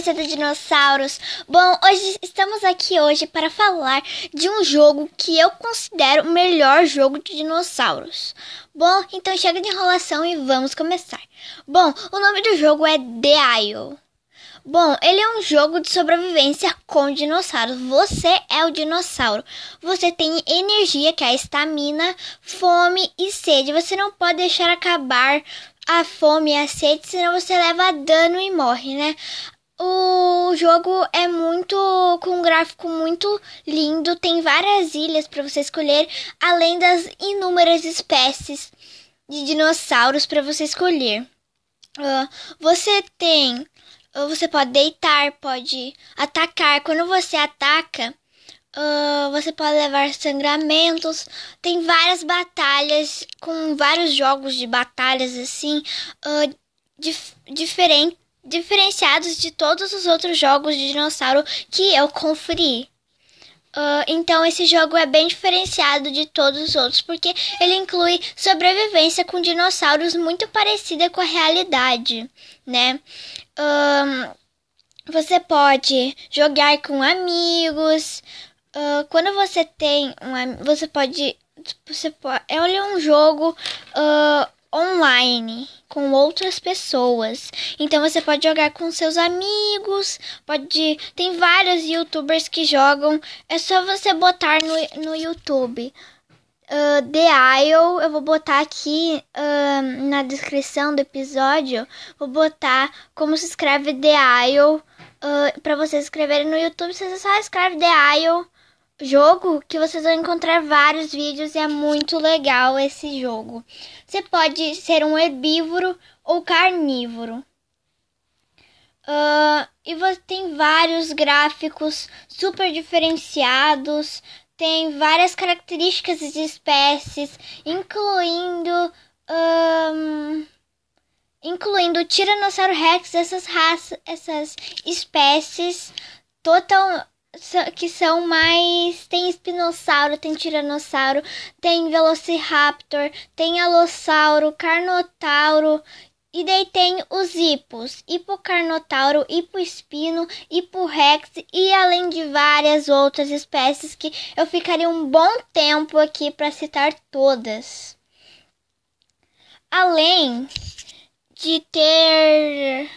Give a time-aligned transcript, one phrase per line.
[0.00, 1.20] sobrevivência dos dinossauros.
[1.46, 6.86] Bom, hoje estamos aqui hoje para falar de um jogo que eu considero o melhor
[6.86, 8.34] jogo de dinossauros.
[8.74, 11.20] Bom, então chega de enrolação e vamos começar.
[11.66, 13.98] Bom, o nome do jogo é The Isle.
[14.64, 17.78] Bom, ele é um jogo de sobrevivência com dinossauros.
[17.80, 19.44] Você é o dinossauro.
[19.82, 23.72] Você tem energia, que é a estamina, fome e sede.
[23.72, 25.42] Você não pode deixar acabar
[25.88, 29.16] a fome e a sede, senão você leva dano e morre, né?
[29.82, 31.74] O jogo é muito
[32.22, 36.06] com um gráfico muito lindo, tem várias ilhas para você escolher,
[36.38, 38.70] além das inúmeras espécies
[39.26, 41.22] de dinossauros para você escolher.
[41.98, 43.60] Uh, você tem,
[44.14, 46.82] uh, você pode deitar, pode atacar.
[46.82, 48.14] Quando você ataca,
[48.76, 51.26] Uh, você pode levar sangramentos.
[51.60, 55.82] Tem várias batalhas com vários jogos de batalhas assim,
[56.96, 62.88] dif diferente, diferenciados de todos os outros jogos de dinossauro que eu conferi.
[63.76, 69.24] Uh, então esse jogo é bem diferenciado de todos os outros porque ele inclui sobrevivência
[69.24, 72.28] com dinossauros muito parecida com a realidade,
[72.66, 72.98] né?
[75.06, 78.22] você pode jogar com amigos,
[78.70, 81.36] Uh, quando você tem uma, você pode
[81.84, 87.50] você pode é um jogo uh, online com outras pessoas.
[87.78, 93.20] Então você pode jogar com seus amigos pode tem vários youtubers que jogam.
[93.48, 95.92] É só você botar no, no YouTube.
[96.70, 101.86] Uh, The Isle eu vou botar aqui uh, na descrição do episódio.
[102.18, 104.14] Vou botar como se escreve The
[104.48, 104.82] Isle.
[105.22, 108.46] Uh, para vocês escreverem no YouTube você só escreve The Isle
[109.00, 113.64] jogo que vocês vão encontrar vários vídeos e é muito legal esse jogo.
[114.06, 117.44] Você pode ser um herbívoro ou carnívoro.
[119.06, 124.22] Uh, e você tem vários gráficos super diferenciados,
[124.56, 128.92] tem várias características de espécies, incluindo
[129.30, 130.46] um,
[131.42, 135.92] incluindo o Tiranossauro Rex, essas raças, essas espécies
[136.42, 137.06] total
[137.74, 139.06] que são mais.
[139.06, 141.22] Tem espinossauro, tem tiranossauro,
[141.60, 145.82] tem velociraptor, tem alossauro, carnotauro.
[146.32, 154.12] E daí tem os hipos, hipocarnotauro, hipoespino, hiporex e além de várias outras espécies que
[154.36, 157.98] eu ficaria um bom tempo aqui para citar todas.
[159.68, 160.48] Além
[161.34, 162.88] de ter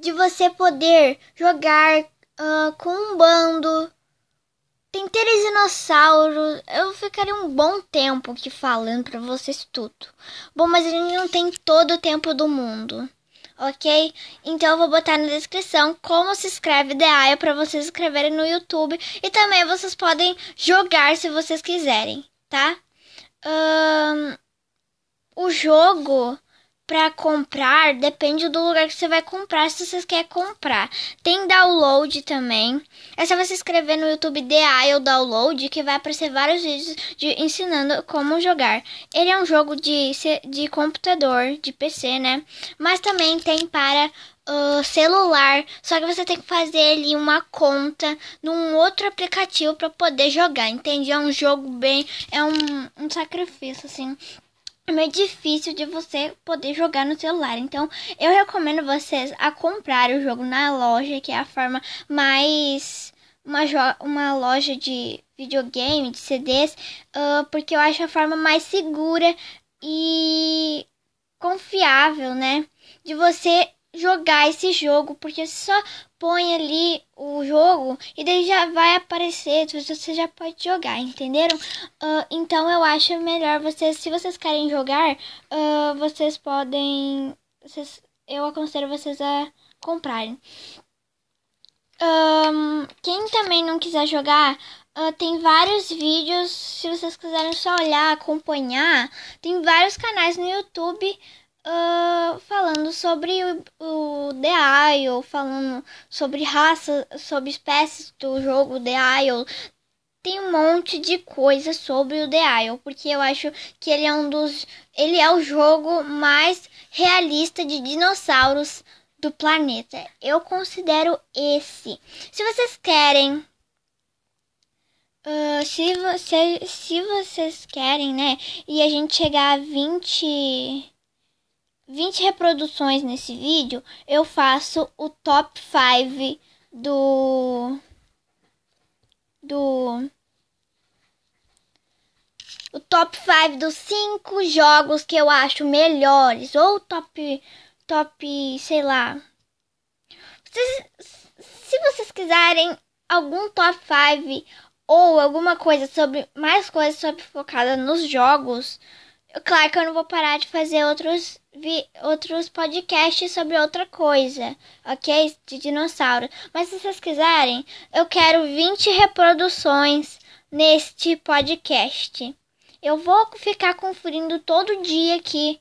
[0.00, 2.06] de você poder jogar
[2.38, 3.92] uh, com um bando.
[4.90, 6.62] Tem dinossauro.
[6.66, 9.94] Eu ficaria um bom tempo aqui falando para vocês tudo.
[10.56, 13.08] Bom, mas a gente não tem todo o tempo do mundo.
[13.58, 14.14] Ok?
[14.44, 18.98] Então eu vou botar na descrição como se escreve Aya para vocês escreverem no YouTube.
[19.22, 22.76] E também vocês podem jogar se vocês quiserem, tá?
[23.44, 24.36] Um,
[25.36, 26.38] o jogo
[26.88, 30.90] para comprar depende do lugar que você vai comprar, se você quer comprar.
[31.22, 32.80] Tem download também.
[33.14, 38.02] É só você escrever no YouTube The Download que vai aparecer vários vídeos de, ensinando
[38.04, 38.82] como jogar.
[39.14, 40.12] Ele é um jogo de,
[40.48, 42.42] de computador, de PC, né?
[42.78, 44.10] Mas também tem para
[44.50, 49.90] Uh, celular, só que você tem que fazer ali uma conta num outro aplicativo para
[49.90, 51.12] poder jogar, entende?
[51.12, 54.16] É um jogo bem, é um, um sacrifício assim
[54.90, 57.58] é meio difícil de você poder jogar no celular.
[57.58, 57.88] Então,
[58.18, 63.12] eu recomendo vocês a comprar o jogo na loja, que é a forma mais
[63.44, 66.76] uma, uma loja de videogame, de CDs,
[67.14, 69.34] uh, porque eu acho a forma mais segura
[69.82, 70.86] e
[71.38, 72.66] confiável, né?
[73.04, 75.72] De você jogar esse jogo, porque só
[76.18, 81.56] põe ali o jogo e daí já vai aparecer, você já pode jogar, entenderam?
[81.56, 88.44] Uh, então eu acho melhor vocês, se vocês querem jogar, uh, vocês podem, vocês, eu
[88.46, 90.38] aconselho vocês a comprarem.
[92.00, 94.56] Um, quem também não quiser jogar,
[94.96, 96.50] uh, tem vários vídeos.
[96.50, 99.10] Se vocês quiserem só olhar, acompanhar,
[99.40, 101.18] tem vários canais no YouTube
[101.66, 109.22] uh, falando sobre o, o The Isle, falando sobre raça, sobre espécies do jogo The
[109.22, 109.46] Isle.
[110.22, 113.50] Tem um monte de coisa sobre o The Isle, porque eu acho
[113.80, 114.66] que ele é um dos.
[114.96, 118.84] Ele é o jogo mais realista de dinossauros
[119.18, 120.04] do planeta.
[120.20, 121.98] Eu considero esse.
[122.32, 123.44] Se vocês querem
[125.26, 128.38] Uh, se, você, se vocês querem, né?
[128.66, 130.90] E a gente chegar a 20
[131.88, 136.38] 20 reproduções nesse vídeo, eu faço o top 5
[136.70, 137.78] do
[139.42, 140.10] do
[142.72, 147.42] o top 5 dos 5 jogos que eu acho melhores ou top
[147.86, 149.20] top, sei lá.
[151.40, 152.76] se vocês quiserem
[153.08, 154.46] algum top 5
[154.86, 158.78] ou alguma coisa sobre mais coisas sobre focada nos jogos,
[159.44, 164.56] claro que eu não vou parar de fazer outros vi, outros podcasts sobre outra coisa,
[164.84, 165.36] ok?
[165.46, 166.28] De dinossauro.
[166.52, 170.18] Mas se vocês quiserem, eu quero 20 reproduções
[170.50, 172.34] neste podcast.
[172.82, 175.60] Eu vou ficar conferindo todo dia aqui.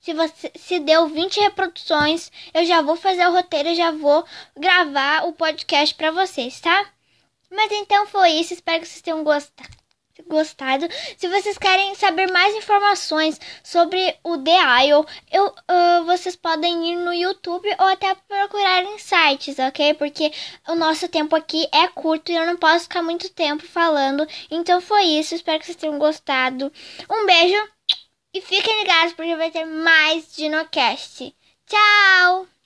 [0.00, 4.24] Se você se deu 20 reproduções, eu já vou fazer o roteiro, já vou
[4.56, 6.92] gravar o podcast para vocês, tá?
[7.50, 9.78] Mas então foi isso, espero que vocês tenham gostado
[10.26, 10.88] gostado.
[11.16, 16.96] Se vocês querem saber mais informações sobre o The Isle, eu, uh, vocês podem ir
[16.96, 19.94] no YouTube ou até procurar em sites, ok?
[19.94, 20.32] Porque
[20.68, 24.26] o nosso tempo aqui é curto e eu não posso ficar muito tempo falando.
[24.50, 26.72] Então foi isso, espero que vocês tenham gostado.
[27.10, 27.68] Um beijo
[28.34, 31.34] e fiquem ligados porque vai ter mais DinoCast.
[31.66, 32.57] Tchau!